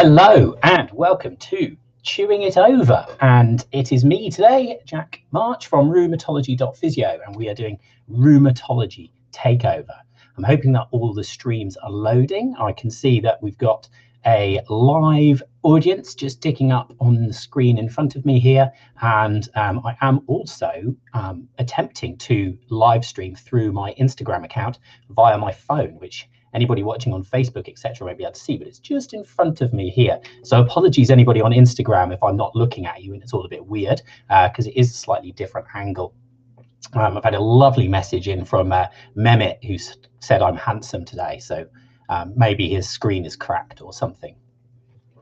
[0.00, 3.04] Hello and welcome to Chewing It Over.
[3.20, 9.96] And it is me today, Jack March from rheumatology.physio, and we are doing rheumatology takeover.
[10.36, 12.54] I'm hoping that all the streams are loading.
[12.60, 13.88] I can see that we've got
[14.24, 18.70] a live audience just ticking up on the screen in front of me here.
[19.02, 24.78] And um, I am also um, attempting to live stream through my Instagram account
[25.10, 28.66] via my phone, which anybody watching on Facebook, etc., may be able to see, but
[28.66, 30.20] it's just in front of me here.
[30.42, 33.48] So apologies, anybody on Instagram, if I'm not looking at you and it's all a
[33.48, 36.14] bit weird, because uh, it is a slightly different angle.
[36.94, 39.76] Um, I've had a lovely message in from uh, Mehmet who
[40.20, 41.38] said I'm handsome today.
[41.38, 41.66] So
[42.08, 44.36] um, maybe his screen is cracked or something.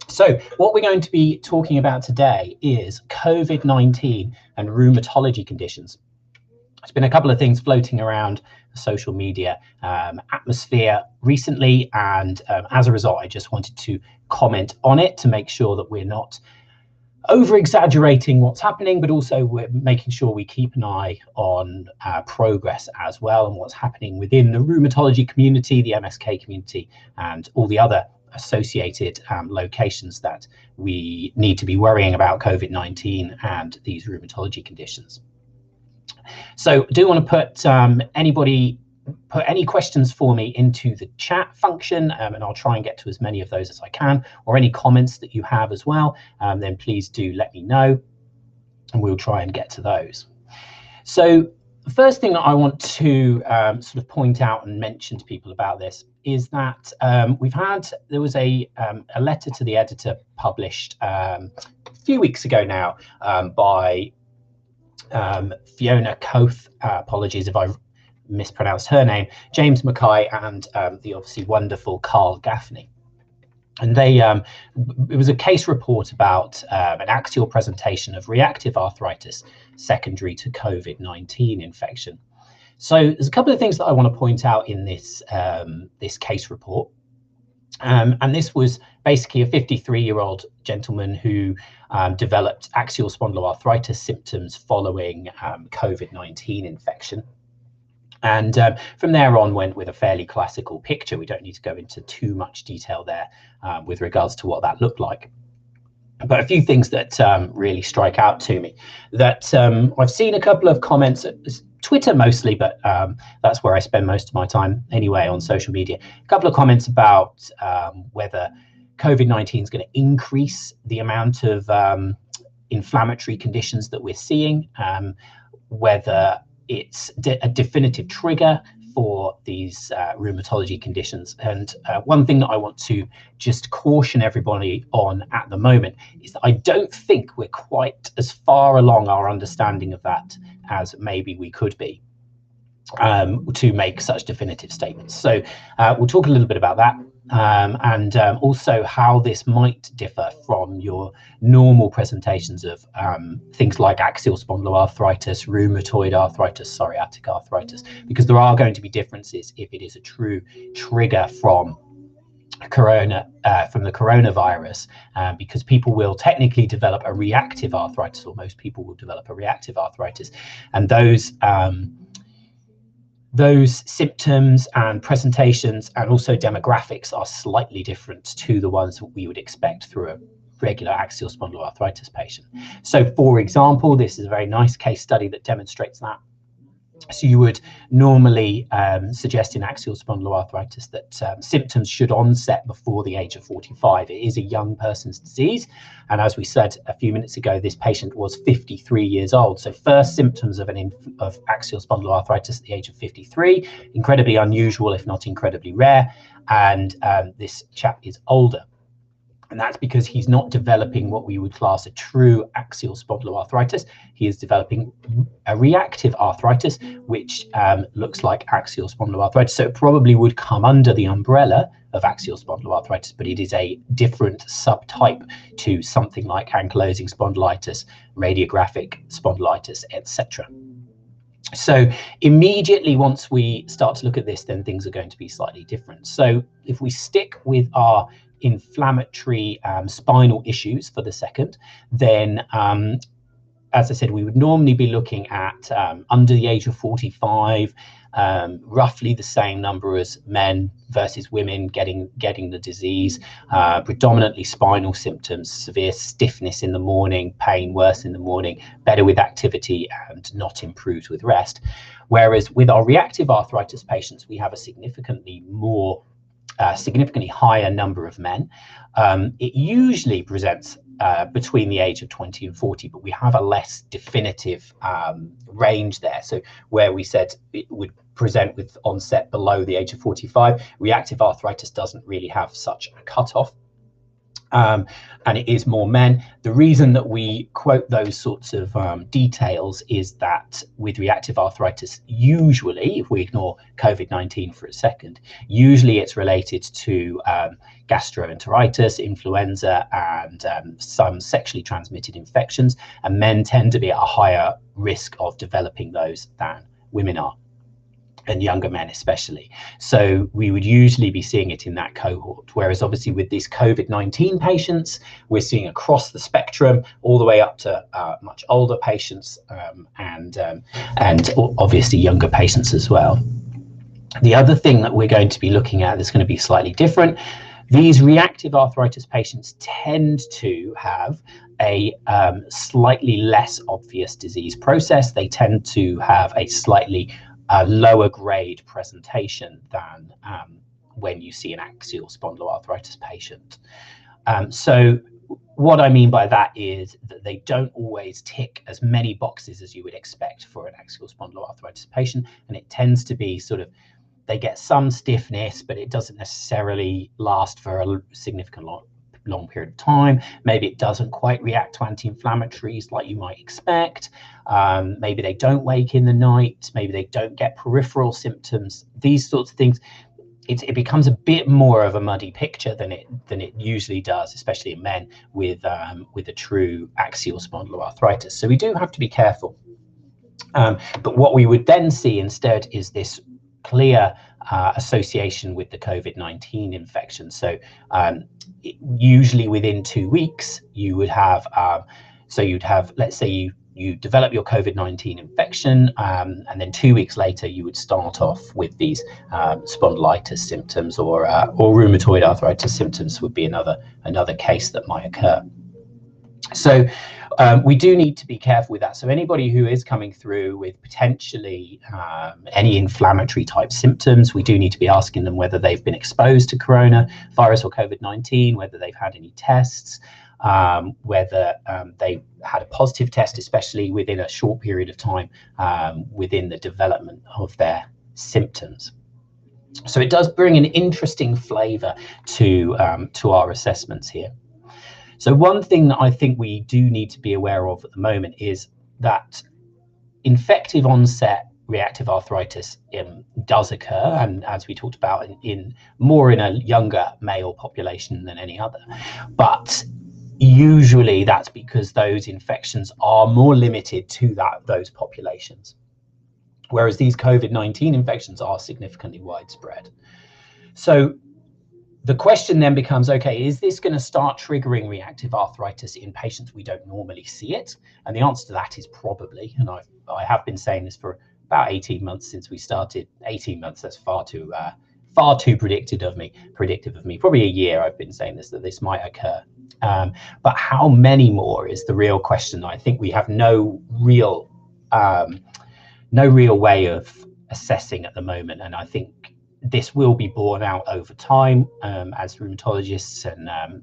[0.09, 5.99] So what we're going to be talking about today is COVID-19 and rheumatology conditions.
[6.81, 8.41] There's been a couple of things floating around
[8.77, 14.75] social media um, atmosphere recently, and um, as a result, I just wanted to comment
[14.85, 16.41] on it to make sure that we're not
[17.29, 22.23] over exaggerating what's happening, but also we're making sure we keep an eye on uh,
[22.23, 27.67] progress as well and what's happening within the rheumatology community, the MSK community, and all
[27.67, 30.47] the other associated um, locations that
[30.77, 35.21] we need to be worrying about COVID-19 and these rheumatology conditions.
[36.57, 38.79] So I do want to put um, anybody
[39.29, 42.99] put any questions for me into the chat function um, and I'll try and get
[42.99, 45.87] to as many of those as I can or any comments that you have as
[45.87, 48.01] well um, then please do let me know
[48.93, 50.27] and we'll try and get to those.
[51.05, 51.49] So
[51.85, 55.25] the first thing that I want to um, sort of point out and mention to
[55.25, 59.65] people about this is that um, we've had, there was a, um, a letter to
[59.65, 61.53] the editor published um,
[61.87, 62.97] a few weeks ago now
[63.55, 64.11] by
[65.13, 67.69] um, Fiona Coath, uh, apologies if I
[68.29, 70.65] mispronounced her name, James Mackay, and
[71.03, 72.91] the obviously wonderful Karl Gaffney
[73.81, 74.43] and they um,
[75.11, 79.45] it was a case report about um, an axial presentation of reactive arthritis
[79.77, 82.19] secondary to COVID-19 infection.
[82.79, 85.91] So there's a couple of things that I want to point out in this um,
[86.01, 86.89] this case report.
[87.81, 91.55] Um, and this was basically a 53 year old gentleman who
[91.91, 97.23] um, developed axial spondyloarthritis symptoms following um, COVID-19 infection.
[98.23, 101.19] And um, from there on went with a fairly classical picture.
[101.19, 103.29] We don't need to go into too much detail there
[103.63, 105.31] um, with regards to what that looked like.
[106.27, 108.75] But a few things that um, really strike out to me
[109.13, 111.27] that I've seen a couple of comments,
[111.87, 115.73] Twitter mostly, but um, that's where I spend most of my time anyway on social
[115.73, 115.99] media.
[116.01, 118.51] A couple of comments about um, whether
[118.99, 121.71] COVID-19 is going to increase the amount of
[122.71, 124.69] inflammatory conditions that we're seeing,
[125.69, 128.61] whether it's de a definitive trigger
[128.97, 131.37] for these uh, rheumatology conditions.
[131.41, 135.97] And uh, one thing that I want to just caution everybody on at the moment
[136.23, 140.39] is that I don't think we're quite as far along our understanding of that
[140.71, 142.01] as maybe we could be
[142.99, 145.15] um, to make such definitive statements.
[145.15, 145.43] So
[145.77, 146.97] uh, we'll talk a little bit about that
[147.31, 153.79] um, and um, also how this might differ from your normal presentations of um, things
[153.79, 159.69] like axial spondyloarthritis, rheumatoid arthritis, psoriatic arthritis, because there are going to be differences if
[159.73, 160.41] it is a true
[160.75, 161.77] trigger from
[162.71, 168.35] corona uh, from the coronavirus um, because people will technically develop a reactive arthritis or
[168.35, 170.31] most people will develop a reactive arthritis.
[170.73, 171.93] And those um,
[173.37, 179.27] those symptoms and presentations and also demographics are slightly different to the ones that we
[179.27, 180.17] would expect through a
[180.63, 182.47] regular axial spondyloarthritis patient.
[182.83, 186.19] So for example, this is a very nice case study that demonstrates that.
[187.13, 187.61] So you would
[187.91, 193.45] normally um, suggest in axial spondyloarthritis that um, symptoms should onset before the age of
[193.45, 194.11] 45.
[194.11, 195.69] It is a young person's disease.
[196.11, 199.61] And as we said a few minutes ago, this patient was 53 years old.
[199.61, 204.93] So first symptoms of an of axial spondyloarthritis at the age of 53, incredibly unusual,
[204.93, 206.13] if not incredibly rare.
[206.49, 208.65] And um, this chap is older.
[209.51, 213.87] And that's because he's not developing what we would class a true axial spondyloarthritis.
[214.15, 214.93] He is developing
[215.47, 219.51] a reactive arthritis, which um, looks like axial spondyloarthritis.
[219.51, 223.79] So it probably would come under the umbrella of axial spondyloarthritis, but it is a
[223.95, 227.85] different subtype to something like ankylosing spondylitis,
[228.17, 230.47] radiographic spondylitis, etc.
[231.55, 231.91] So
[232.23, 235.65] immediately once we start to look at this, then things are going to be slightly
[235.65, 236.07] different.
[236.07, 238.09] So if we stick with our
[238.41, 241.59] inflammatory um, spinal issues for the second,
[241.93, 242.99] then um,
[243.77, 247.75] as I said, we would normally be looking at um, under the age of 45,
[248.15, 253.21] um, roughly the same number as men versus women getting getting the disease.
[253.53, 259.05] Uh, predominantly spinal symptoms, severe stiffness in the morning, pain worse in the morning, better
[259.05, 261.61] with activity, and not improved with rest.
[262.09, 266.03] Whereas with our reactive arthritis patients, we have a significantly more
[266.59, 268.49] uh, significantly higher number of men.
[268.97, 273.35] Um, it usually presents uh, between the age of 20 and 40, but we have
[273.35, 276.21] a less definitive um, range there.
[276.23, 281.21] So where we said it would present with onset below the age of 45, reactive
[281.21, 283.53] arthritis doesn't really have such a cutoff
[284.53, 284.87] um,
[285.27, 286.23] and it is more men.
[286.43, 292.01] The reason that we quote those sorts of um, details is that with reactive arthritis,
[292.07, 297.57] usually, if we ignore COVID 19 for a second, usually it's related to um,
[297.89, 302.77] gastroenteritis, influenza, and um, some sexually transmitted infections.
[303.03, 307.35] And men tend to be at a higher risk of developing those than women are
[308.27, 309.51] and younger men especially.
[309.79, 312.55] So we would usually be seeing it in that cohort.
[312.55, 317.59] Whereas obviously with these COVID-19 patients, we're seeing across the spectrum, all the way up
[317.59, 320.63] to uh, much older patients um, and um,
[320.97, 323.23] and obviously younger patients as well.
[324.23, 326.73] The other thing that we're going to be looking at that's going to be slightly
[326.73, 327.19] different.
[327.71, 331.21] These reactive arthritis patients tend to have
[331.61, 335.13] a um, slightly less obvious disease process.
[335.13, 337.13] They tend to have a slightly
[337.51, 340.59] a lower grade presentation than um,
[340.95, 343.59] when you see an axial spondyloarthritis patient.
[344.27, 344.99] Um, so
[345.57, 349.75] what I mean by that is that they don't always tick as many boxes as
[349.75, 353.69] you would expect for an axial spondyloarthritis patient, and it tends to be sort of
[354.27, 358.87] they get some stiffness, but it doesn't necessarily last for a significant long,
[359.27, 360.21] long period of time.
[360.45, 364.11] Maybe it doesn't quite react to anti-inflammatories like you might expect.
[364.47, 366.71] Um, maybe they don't wake in the night.
[366.75, 368.87] Maybe they don't get peripheral symptoms.
[369.01, 369.81] These sorts of things.
[370.49, 374.01] It, it becomes a bit more of a muddy picture than it than it usually
[374.01, 378.31] does, especially in men with um, with a true axial spondyloarthritis.
[378.31, 379.57] So we do have to be careful.
[380.55, 383.21] Um, but what we would then see instead is this
[383.65, 384.15] clear
[384.51, 387.31] uh, association with the COVID-19 infection.
[387.31, 387.59] So
[387.91, 388.25] um,
[388.63, 391.83] usually within two weeks, you would have, um,
[392.29, 396.95] so you'd have, let's say you you develop your COVID-19 infection, um, and then two
[396.95, 402.23] weeks later, you would start off with these um, spondylitis symptoms or uh, or rheumatoid
[402.23, 405.45] arthritis symptoms would be another another case that might occur.
[406.55, 406.87] So
[407.39, 408.97] um, we do need to be careful with that.
[408.97, 414.59] So anybody who is coming through with potentially um, any inflammatory type symptoms, we do
[414.59, 418.95] need to be asking them whether they've been exposed to coronavirus or COVID-19, whether they've
[418.95, 420.01] had any tests,
[420.41, 425.29] um, whether um, they had a positive test, especially within a short period of time
[425.59, 427.85] um, within the development of their
[428.15, 428.93] symptoms.
[429.87, 431.95] So it does bring an interesting flavour
[432.27, 434.31] to um, to our assessments here.
[435.19, 438.01] So one thing that I think we do need to be aware of at the
[438.01, 438.69] moment is
[439.01, 439.43] that
[440.25, 446.31] infective onset reactive arthritis um, does occur, and as we talked about, in, in, more
[446.31, 448.79] in a younger male population than any other.
[449.31, 449.85] But
[450.39, 455.75] usually that's because those infections are more limited to that those populations,
[456.71, 459.91] whereas these COVID-19 infections are significantly widespread.
[460.75, 461.15] So
[462.07, 466.55] the question then becomes okay is this going to start triggering reactive arthritis in patients?
[466.55, 467.77] We don't normally see it.
[468.07, 471.19] And the answer to that is probably and i've i have been saying this for
[471.47, 474.71] about 18 months since we started 18 months that's far too uh,
[475.17, 477.19] far too predicted of me predictive of me.
[477.19, 479.43] Probably a year i've been saying this that this might occur.
[479.83, 484.49] Um, but how many more is the real question i think we have no real
[484.93, 485.41] um,
[486.13, 488.61] no real way of assessing at the moment.
[488.63, 489.36] And i think
[489.71, 493.83] this will be borne out over time um, as rheumatologists and um,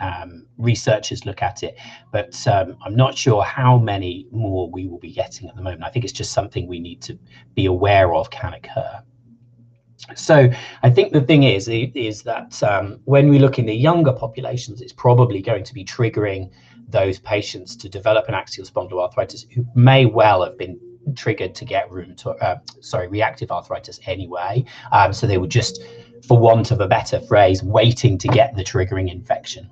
[0.00, 1.76] um, researchers look at it.
[2.12, 5.84] But um, I'm not sure how many more we will be getting at the moment.
[5.84, 7.18] I think it's just something we need to
[7.54, 9.02] be aware of can occur.
[10.14, 10.50] So
[10.82, 14.82] I think the thing is, is that um, when we look in the younger populations,
[14.82, 16.50] it's probably going to be triggering
[16.88, 20.78] those patients to develop an axial spondyloarthritis who may well have been
[21.14, 24.64] triggered to get rheumatoid, uh, sorry, reactive arthritis anyway.
[24.92, 25.82] Um, so they were just,
[26.26, 29.68] for want of a better phrase, waiting to get the triggering infection.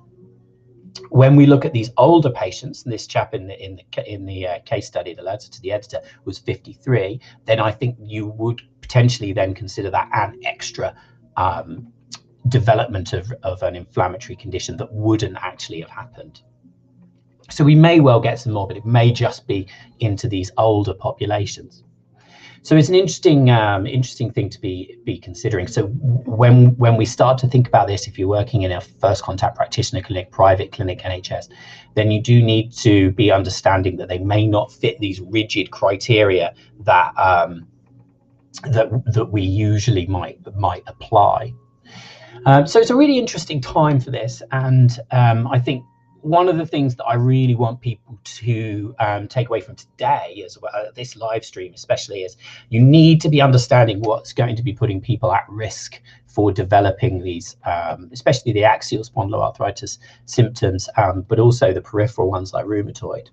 [1.09, 4.27] When we look at these older patients, and this chap in the in the in
[4.27, 8.27] the uh, case study, the letter to the editor was 53, then I think you
[8.27, 10.95] would potentially then consider that an extra
[11.37, 11.93] um,
[12.49, 16.43] development of, of an inflammatory condition that wouldn't actually have happened.
[17.53, 19.67] So we may well get some more, but it may just be
[20.01, 21.85] into these older populations.
[22.65, 25.67] So it's an interesting, um, interesting thing to be be considering.
[25.67, 29.25] So when when we start to think about this, if you're working in a first
[29.25, 31.49] contact practitioner clinic, private clinic, NHS,
[31.95, 36.55] then you do need to be understanding that they may not fit these rigid criteria
[36.81, 37.67] that um,
[38.63, 41.53] that that we usually might might apply.
[42.47, 45.85] Um, so it's a really interesting time for this, and um, I think
[46.23, 50.43] one of the things that I really want people to um, take away from today,
[50.47, 52.37] as well, this live stream especially, is
[52.71, 57.23] you need to be understanding what's going to be putting people at risk for developing
[57.23, 63.29] these, um, especially the axial spondyloarthritis symptoms, um, but also the peripheral ones like rheumatoid.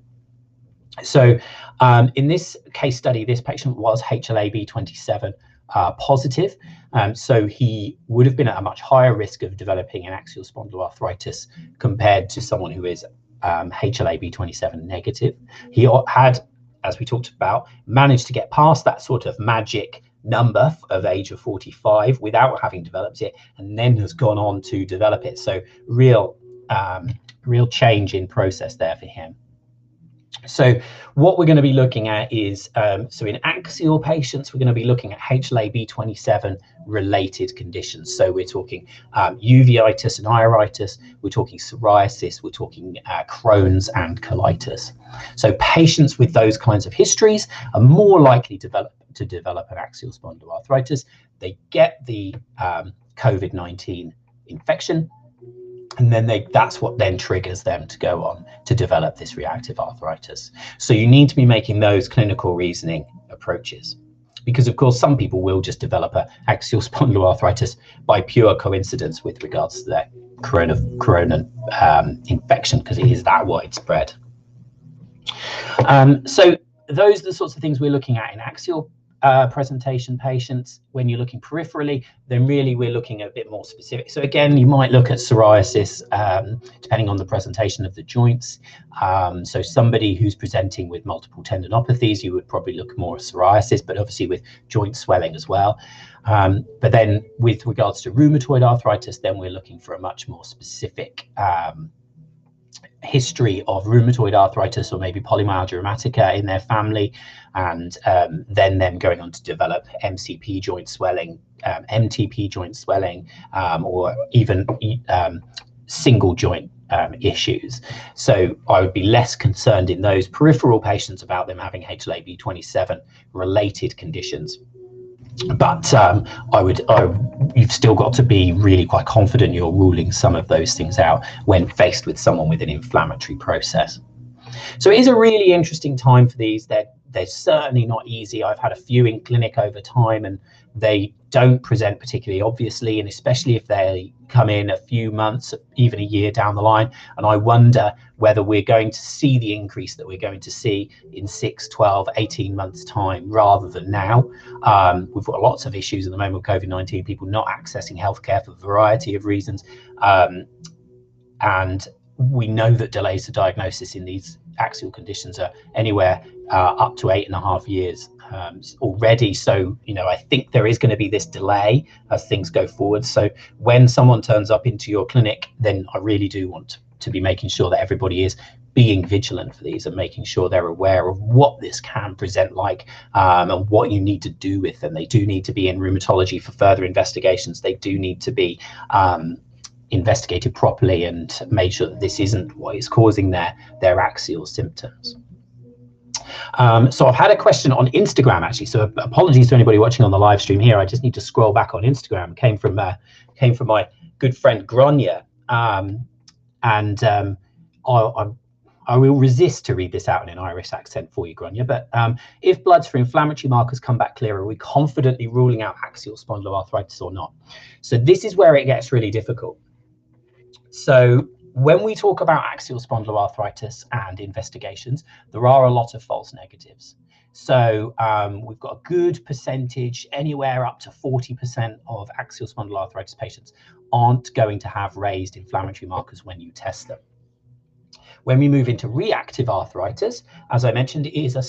[1.04, 1.40] So
[1.80, 5.34] um, in this case study, this patient was HLA-B27
[5.76, 6.56] uh, positive.
[6.94, 10.44] Um, so he would have been at a much higher risk of developing an axial
[10.44, 11.48] spondyloarthritis
[11.78, 13.06] compared to someone who is
[13.44, 15.36] um, HLA-B27 negative.
[15.72, 16.40] He had,
[16.84, 21.32] as we talked about, managed to get past that sort of magic number of age
[21.32, 25.40] of 45 without having developed it, and then has gone on to develop it.
[25.40, 26.36] So real,
[26.70, 27.10] um,
[27.46, 29.36] real change in process there for him.
[30.48, 30.80] So
[31.16, 34.68] what we're going to be looking at is, um, so in axial patients, we're going
[34.68, 38.16] to be looking at HLA-B27 related conditions.
[38.16, 44.22] So we're talking um, uveitis and iritis, we're talking psoriasis, we're talking uh, Crohn's and
[44.22, 44.94] colitis.
[45.36, 49.78] So patients with those kinds of histories are more likely to develop, to develop an
[49.78, 51.06] axial spondyloarthritis.
[51.40, 54.14] They get the um, COVID-19
[54.48, 55.10] infection,
[56.00, 59.80] and then they that's what then triggers them to go on to develop this reactive
[59.80, 60.52] arthritis.
[60.78, 63.98] So you need to be making those clinical reasoning approaches.
[64.46, 67.76] Because of course some people will just develop a axial spondyloarthritis
[68.06, 70.10] by pure coincidence with regards to their
[70.42, 71.46] corona corona
[71.80, 74.14] um, infection because it is that widespread.
[75.86, 78.90] Um, so those are the sorts of things we're looking at in axial
[79.22, 80.82] uh, presentation patients.
[80.92, 84.10] When you're looking peripherally, then really we're looking a bit more specific.
[84.10, 88.60] So again, you might look at psoriasis um, depending on the presentation of the joints.
[89.02, 93.86] Um, so somebody who's presenting with multiple tendinopathies, you would probably look more at psoriasis,
[93.86, 95.80] but obviously with joint swelling as well.
[96.26, 100.44] Um, but then with regards to rheumatoid arthritis, then we're looking for a much more
[100.44, 101.92] specific um,
[103.04, 107.14] history of rheumatoid arthritis or maybe polymyalgia rheumatica in their family,
[107.56, 113.28] and um, then them going on to develop MCP joint swelling, um, MTP joint swelling,
[113.54, 114.66] um, or even
[115.08, 115.42] um,
[115.88, 117.82] single joint um, issues.
[118.16, 123.00] So I would be less concerned in those peripheral patients about them having HLA-B27
[123.34, 124.60] related conditions
[125.56, 127.14] but um, I would, I,
[127.56, 131.26] you've still got to be really quite confident you're ruling some of those things out
[131.46, 134.00] when faced with someone with an inflammatory process.
[134.80, 136.68] So it is a really interesting time for these.
[136.68, 138.44] They're, they're certainly not easy.
[138.44, 140.40] I've had a few in clinic over time and
[140.80, 146.00] they don't present particularly obviously, and especially if they come in a few months, even
[146.00, 146.90] a year down the line.
[147.18, 150.90] And I wonder whether we're going to see the increase that we're going to see
[151.14, 154.30] in 6, 12, 18 months' time rather than now.
[154.64, 158.00] Um, we've got lots of issues at the moment with COVID 19, people not accessing
[158.00, 159.64] healthcare for a variety of reasons.
[160.02, 160.46] Um,
[161.42, 166.22] and we know that delays to diagnosis in these axial conditions are anywhere
[166.52, 169.34] uh, up to eight and a half years um, already.
[169.34, 172.68] So, you know, I think there is going to be this delay as things go
[172.68, 173.06] forward.
[173.06, 177.22] So, when someone turns up into your clinic, then I really do want to be
[177.22, 178.36] making sure that everybody is
[178.74, 182.86] being vigilant for these and making sure they're aware of what this can present like
[183.14, 184.94] um, and what you need to do with them.
[184.94, 187.62] They do need to be in rheumatology for further investigations.
[187.62, 188.60] They do need to be
[188.92, 189.38] um,
[189.92, 195.16] investigated properly and made sure that this isn't what is causing their their axial symptoms.
[196.60, 198.66] Um, so I've had a question on Instagram actually.
[198.66, 200.78] So apologies to anybody watching on the live stream here.
[200.78, 202.36] I just need to scroll back on Instagram.
[202.36, 202.94] Came from uh,
[203.36, 203.88] came from my
[204.20, 206.06] good friend Gronya, um,
[206.62, 207.38] and um,
[207.88, 208.28] I, I,
[208.88, 211.66] I, will resist to read this out in an Irish accent for you, Gronya.
[211.66, 215.76] But um, if bloods for inflammatory markers come back clear, are we confidently ruling out
[215.82, 217.32] axial spondyloarthritis or not?
[217.80, 219.58] So this is where it gets really difficult.
[220.72, 221.26] So
[221.60, 226.96] when we talk about axial spondyloarthritis and investigations, there are a lot of false negatives.
[227.34, 233.54] So um, we've got a good percentage, anywhere up to 40% of axial spondyloarthritis patients
[233.92, 237.00] aren't going to have raised inflammatory markers when you test them.
[238.24, 241.44] When we move into reactive arthritis, as I mentioned, it is a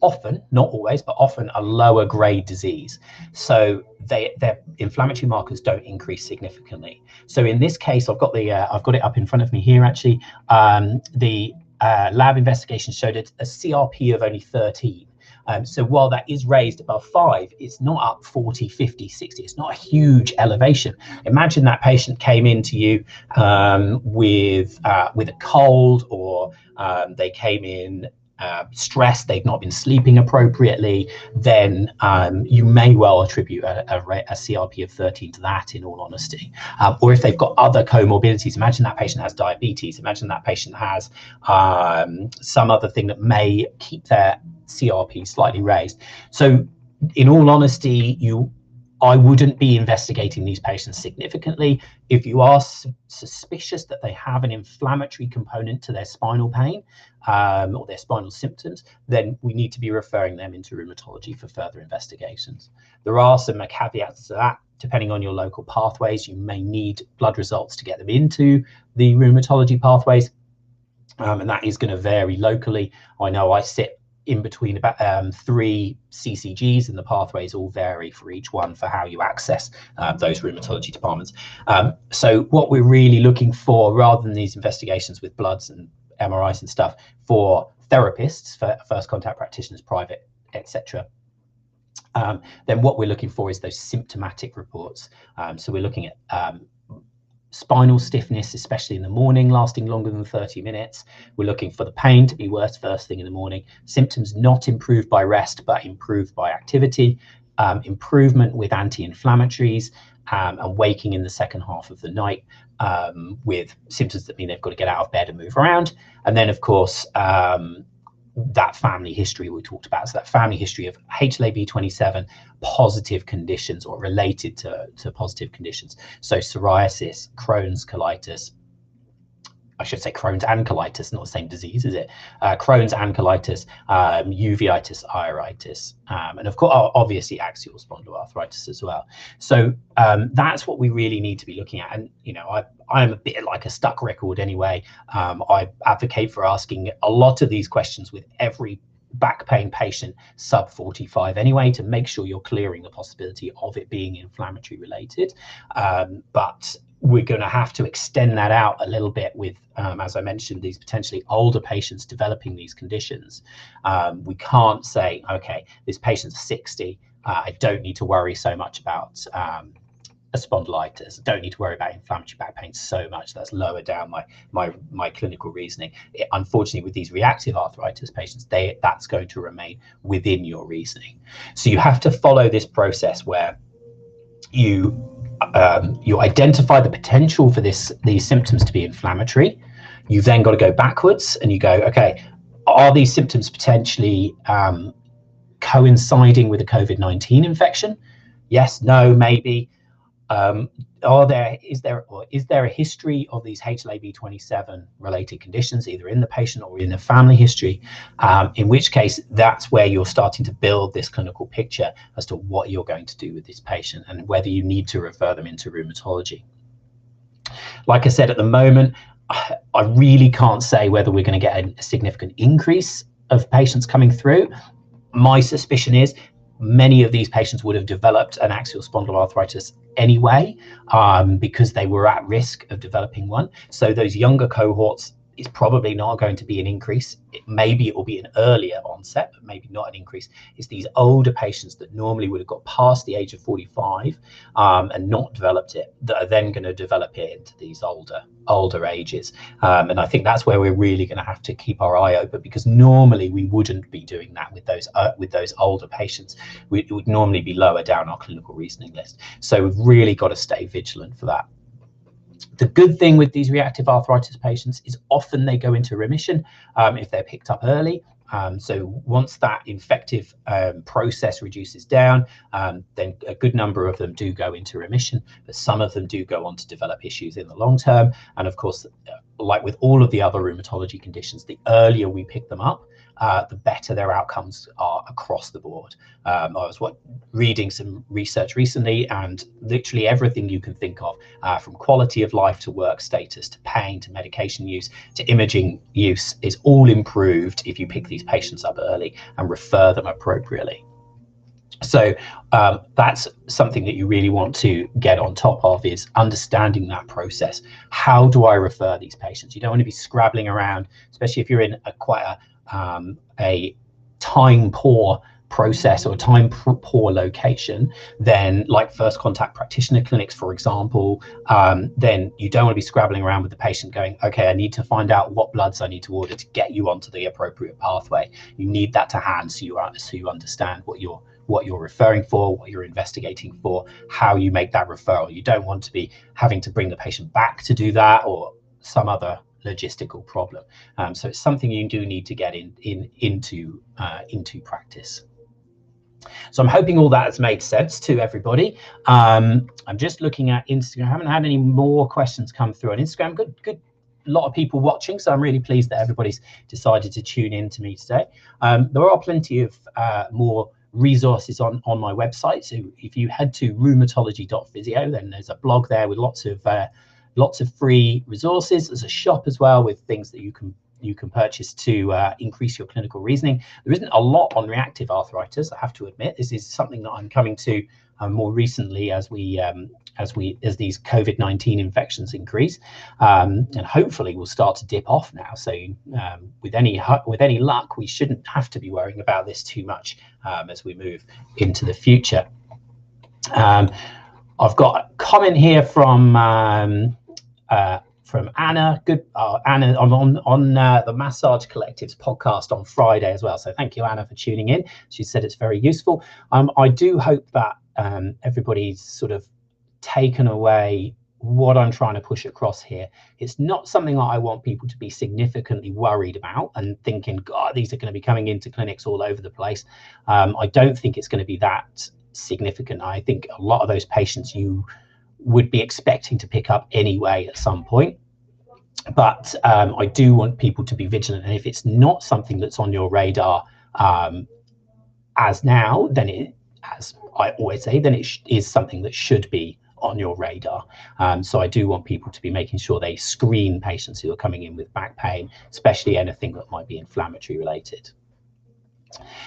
[0.00, 2.98] often, not always, but often a lower grade disease.
[3.32, 7.02] So they, their inflammatory markers don't increase significantly.
[7.26, 9.52] So in this case, I've got the uh, I've got it up in front of
[9.52, 9.84] me here.
[9.84, 15.06] Actually, um, the uh, lab investigation showed a, a CRP of only 13.
[15.48, 19.42] Um, so while that is raised above five, it's not up 40, 50, 60.
[19.42, 20.94] It's not a huge elevation.
[21.24, 23.02] Imagine that patient came in to you
[23.36, 29.60] um, with uh, with a cold, or um, they came in uh, stressed, they've not
[29.60, 35.32] been sleeping appropriately, then um, you may well attribute a, a, a, CRP of 13
[35.32, 36.52] to that, in all honesty.
[36.80, 40.76] Um, or if they've got other comorbidities, imagine that patient has diabetes, imagine that patient
[40.76, 41.10] has
[41.48, 46.00] um, some other thing that may keep their CRP slightly raised.
[46.30, 46.66] So,
[47.14, 48.52] in all honesty, you
[49.00, 51.80] I wouldn't be investigating these patients significantly.
[52.08, 56.82] If you are su suspicious that they have an inflammatory component to their spinal pain
[57.26, 61.46] um, or their spinal symptoms, then we need to be referring them into rheumatology for
[61.48, 62.70] further investigations.
[63.04, 64.58] There are some caveats to that.
[64.80, 68.64] Depending on your local pathways, you may need blood results to get them into
[68.96, 70.30] the rheumatology pathways.
[71.18, 72.92] Um, and that is going to vary locally.
[73.20, 73.97] I know I sit
[74.28, 78.86] in between about um, three CCGs, and the pathways all vary for each one for
[78.86, 81.32] how you access uh, those rheumatology departments.
[81.66, 85.88] Um, so what we're really looking for, rather than these investigations with bloods and
[86.20, 91.06] MRIs and stuff, for therapists, for first contact practitioners, private, etc.
[92.14, 95.08] Um, then what we're looking for is those symptomatic reports.
[95.38, 96.66] Um, so we're looking at um,
[97.50, 101.04] spinal stiffness, especially in the morning, lasting longer than 30 minutes.
[101.36, 103.64] We're looking for the pain to be worse first thing in the morning.
[103.86, 107.18] Symptoms not improved by rest, but improved by activity.
[107.58, 109.90] Um, improvement with anti-inflammatories
[110.30, 112.44] um, and waking in the second half of the night
[112.80, 115.94] um, with symptoms that mean they've got to get out of bed and move around.
[116.24, 117.84] And then, of course, um,
[118.52, 120.08] that family history we talked about.
[120.08, 122.26] So that family history of HLA-B27
[122.60, 125.96] positive conditions or related to, to positive conditions.
[126.20, 128.52] So psoriasis, Crohn's, colitis,
[129.78, 132.10] I should say Crohn's and colitis, not the same disease, is it?
[132.42, 138.82] Uh, Crohn's and colitis, um, uveitis, iritis, um, and of course, obviously axial spondyloarthritis as
[138.82, 139.06] well.
[139.38, 141.94] So um, that's what we really need to be looking at.
[141.94, 144.82] And you know, I I'm a bit like a stuck record anyway.
[145.14, 148.80] Um, I advocate for asking a lot of these questions with every
[149.14, 153.88] back pain patient sub 45 anyway to make sure you're clearing the possibility of it
[153.88, 155.32] being inflammatory related
[155.76, 160.00] um, but we're going to have to extend that out a little bit with, um,
[160.00, 163.42] as I mentioned, these potentially older patients developing these conditions.
[163.84, 168.56] Um, we can't say, okay, this patient's 60, uh, I don't need to worry so
[168.56, 169.74] much about um,
[170.34, 171.20] a spondylitis.
[171.20, 173.32] I don't need to worry about inflammatory back pain so much.
[173.34, 175.92] That's lower down my my my clinical reasoning.
[176.14, 181.18] It, unfortunately, with these reactive arthritis patients, they that's going to remain within your reasoning.
[181.54, 183.58] So you have to follow this process where
[184.50, 185.17] you
[185.54, 189.60] um, you identify the potential for this these symptoms to be inflammatory.
[190.08, 192.24] You've then got to go backwards and you go, okay,
[192.66, 194.94] are these symptoms potentially um,
[195.60, 197.96] coinciding with a COVID 19 infection?
[198.48, 199.68] Yes, no, maybe.
[200.30, 200.68] Um,
[201.02, 206.08] are there is there or is there a history of these HLA-B27 related conditions, either
[206.08, 207.80] in the patient or in the family history?
[208.18, 212.36] Um, in which case, that's where you're starting to build this clinical picture as to
[212.36, 215.46] what you're going to do with this patient and whether you need to refer them
[215.46, 216.42] into rheumatology.
[217.86, 218.94] Like I said, at the moment,
[219.30, 224.10] I really can't say whether we're going to get a significant increase of patients coming
[224.10, 224.50] through.
[225.12, 226.14] My suspicion is
[226.60, 230.56] many of these patients would have developed an axial spondyloarthritis anyway
[230.88, 233.48] um, because they were at risk of developing one.
[233.70, 237.16] So those younger cohorts is probably not going to be an increase.
[237.32, 240.28] It, maybe it will be an earlier onset, but maybe not an increase.
[240.56, 244.18] It's these older patients that normally would have got past the age of 45
[244.56, 248.22] um, and not developed it that are then going to develop it into these older
[248.48, 249.32] older ages.
[249.62, 252.16] Um, and I think that's where we're really going to have to keep our eye
[252.16, 256.36] open because normally we wouldn't be doing that with those uh, with those older patients.
[256.70, 259.20] We, it would normally be lower down our clinical reasoning list.
[259.40, 261.46] So we've really got to stay vigilant for that.
[262.56, 266.44] The good thing with these reactive arthritis patients is often they go into remission
[266.76, 268.02] um, if they're picked up early.
[268.30, 273.96] Um, so once that infective um, process reduces down, um, then a good number of
[273.96, 277.36] them do go into remission, but some of them do go on to develop issues
[277.36, 278.12] in the long term.
[278.36, 282.24] And of course, uh, like with all of the other rheumatology conditions, the earlier we
[282.24, 282.84] pick them up,
[283.20, 285.94] uh, the better their outcomes are across the board.
[286.24, 286.96] Um, I was what,
[287.32, 292.32] reading some research recently, and literally everything you can think of, uh, from quality of
[292.32, 297.62] life to work status to pain to medication use to imaging use, is all improved
[297.66, 300.84] if you pick these patients up early and refer them appropriately.
[301.82, 302.12] so
[302.52, 307.06] um, that's something that you really want to get on top of is understanding that
[307.06, 307.62] process.
[307.90, 309.54] How do I refer these patients?
[309.54, 312.38] You don't want to be scrabbling around, especially if you're in a quite a,
[312.72, 313.76] um, a
[314.18, 321.22] time poor process or time poor location, then like first contact practitioner clinics, for example,
[321.46, 324.52] um, then you don't want to be scrabbling around with the patient going, okay, I
[324.52, 327.26] need to find out what bloods I need to order to get you onto the
[327.26, 328.30] appropriate pathway.
[328.56, 332.22] You need that to hand so you, so you understand what you're what you're referring
[332.22, 335.32] for, what you're investigating for, how you make that referral.
[335.32, 338.52] You don't want to be having to bring the patient back to do that or
[338.80, 340.64] some other logistical problem.
[340.96, 345.22] Um, so it's something you do need to get in, in into uh, into practice.
[346.50, 348.76] So I'm hoping all that has made sense to everybody.
[349.06, 351.04] Um, I'm just looking at Instagram.
[351.04, 353.34] I haven't had any more questions come through on Instagram.
[353.34, 353.80] Good, good
[354.26, 357.82] lot of people watching, so I'm really pleased that everybody's decided to tune in to
[357.82, 358.26] me today.
[358.60, 362.64] Um, there are plenty of uh, more resources on on my website.
[362.64, 366.88] So if you head to rheumatology.physio, then there's a blog there with lots of uh,
[367.38, 368.88] lots of free resources.
[368.88, 372.34] There's a shop as well with things that you can you can purchase to uh,
[372.40, 373.62] increase your clinical reasoning.
[373.84, 376.36] There isn't a lot on reactive arthritis, I have to admit.
[376.36, 377.86] This is something that I'm coming to
[378.18, 382.80] uh, more recently as we um, as we as these COVID-19 infections increase,
[383.20, 385.54] um, and hopefully we'll start to dip off now.
[385.54, 385.72] So
[386.20, 389.84] um, with any with any luck, we shouldn't have to be worrying about this too
[389.84, 391.24] much um, as we move
[391.58, 392.46] into the future.
[393.54, 393.90] Um,
[394.60, 397.16] I've got a comment here from um,
[397.70, 399.02] uh, from Anna.
[399.06, 403.58] Good, uh, Anna on on, on uh, the Massage Collective's podcast on Friday as well.
[403.58, 404.84] So thank you, Anna, for tuning in.
[405.08, 406.22] She said it's very useful.
[406.52, 409.48] Um, I do hope that um, everybody's sort of
[410.00, 413.06] taken away what I'm trying to push across here.
[413.38, 417.74] It's not something that I want people to be significantly worried about and thinking, God,
[417.74, 419.84] these are going to be coming into clinics all over the place.
[420.26, 423.02] Um, I don't think it's going to be that significant.
[423.02, 424.84] I think a lot of those patients you
[425.40, 428.18] would be expecting to pick up anyway at some point.
[429.14, 431.44] But um, I do want people to be vigilant.
[431.44, 434.46] And if it's not something that's on your radar um,
[435.36, 439.78] as now, then it, as I always say, then it is something that should be
[440.02, 440.84] on your radar.
[441.18, 444.36] Um, so I do want people to be making sure they screen patients who are
[444.36, 448.10] coming in with back pain, especially anything that might be inflammatory related.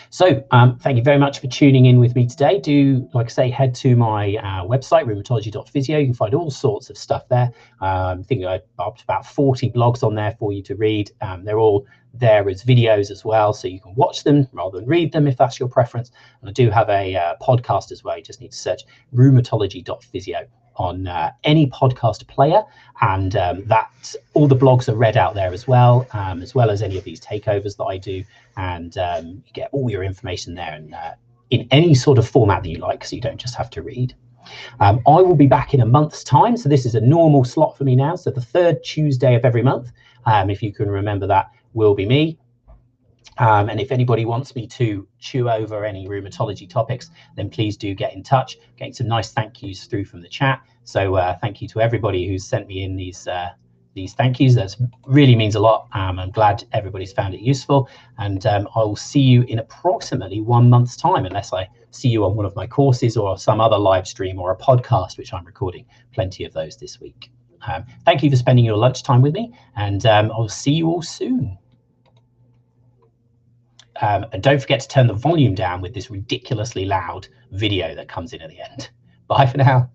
[0.10, 2.60] So um, thank you very much for tuning in with me today.
[2.60, 6.00] Do, like I say, head to my uh, website, rheumatology.physio.
[6.00, 7.52] You can find all sorts of stuff there.
[7.80, 11.12] Um, I think I've up about 40 blogs on there for you to read.
[11.22, 14.88] Um, they're all there as videos as well, so you can watch them rather than
[14.88, 16.12] read them if that's your preference.
[16.42, 18.18] And I do have a uh, podcast as well.
[18.18, 18.82] You just need to search
[19.14, 20.46] rheumatology.physio
[20.76, 22.64] on uh, any podcast player,
[23.02, 26.70] and um, that all the blogs are read out there as well, um, as well
[26.70, 28.24] as any of these takeovers that I do,
[28.58, 31.14] and um, you get all your information there and uh,
[31.50, 34.16] in any sort of format that you like, so you don't just have to read.
[34.80, 37.78] Um, I will be back in a month's time, so this is a normal slot
[37.78, 38.16] for me now.
[38.16, 39.92] So the third Tuesday of every month,
[40.26, 42.38] um, if you can remember that, will be me.
[43.42, 47.96] Um, and if anybody wants me to chew over any rheumatology topics, then please do
[47.96, 48.60] get in touch.
[48.78, 50.62] Getting some nice thank yous through from the chat.
[50.84, 53.50] So uh, thank you to everybody who's sent me in these uh,
[53.96, 54.54] these thank yous.
[54.54, 54.76] That
[55.08, 55.88] really means a lot.
[55.94, 57.90] Um, I'm glad everybody's found it useful.
[58.20, 62.24] And um, I will see you in approximately one month's time, unless I see you
[62.24, 65.46] on one of my courses or some other live stream or a podcast, which I'm
[65.46, 67.32] recording plenty of those this week.
[67.68, 71.02] Um, thank you for spending your lunchtime with me, and um, I'll see you all
[71.02, 71.58] soon.
[74.02, 78.08] Um, and don't forget to turn the volume down with this ridiculously loud video that
[78.08, 78.90] comes in at the end.
[79.28, 79.90] Bye for now.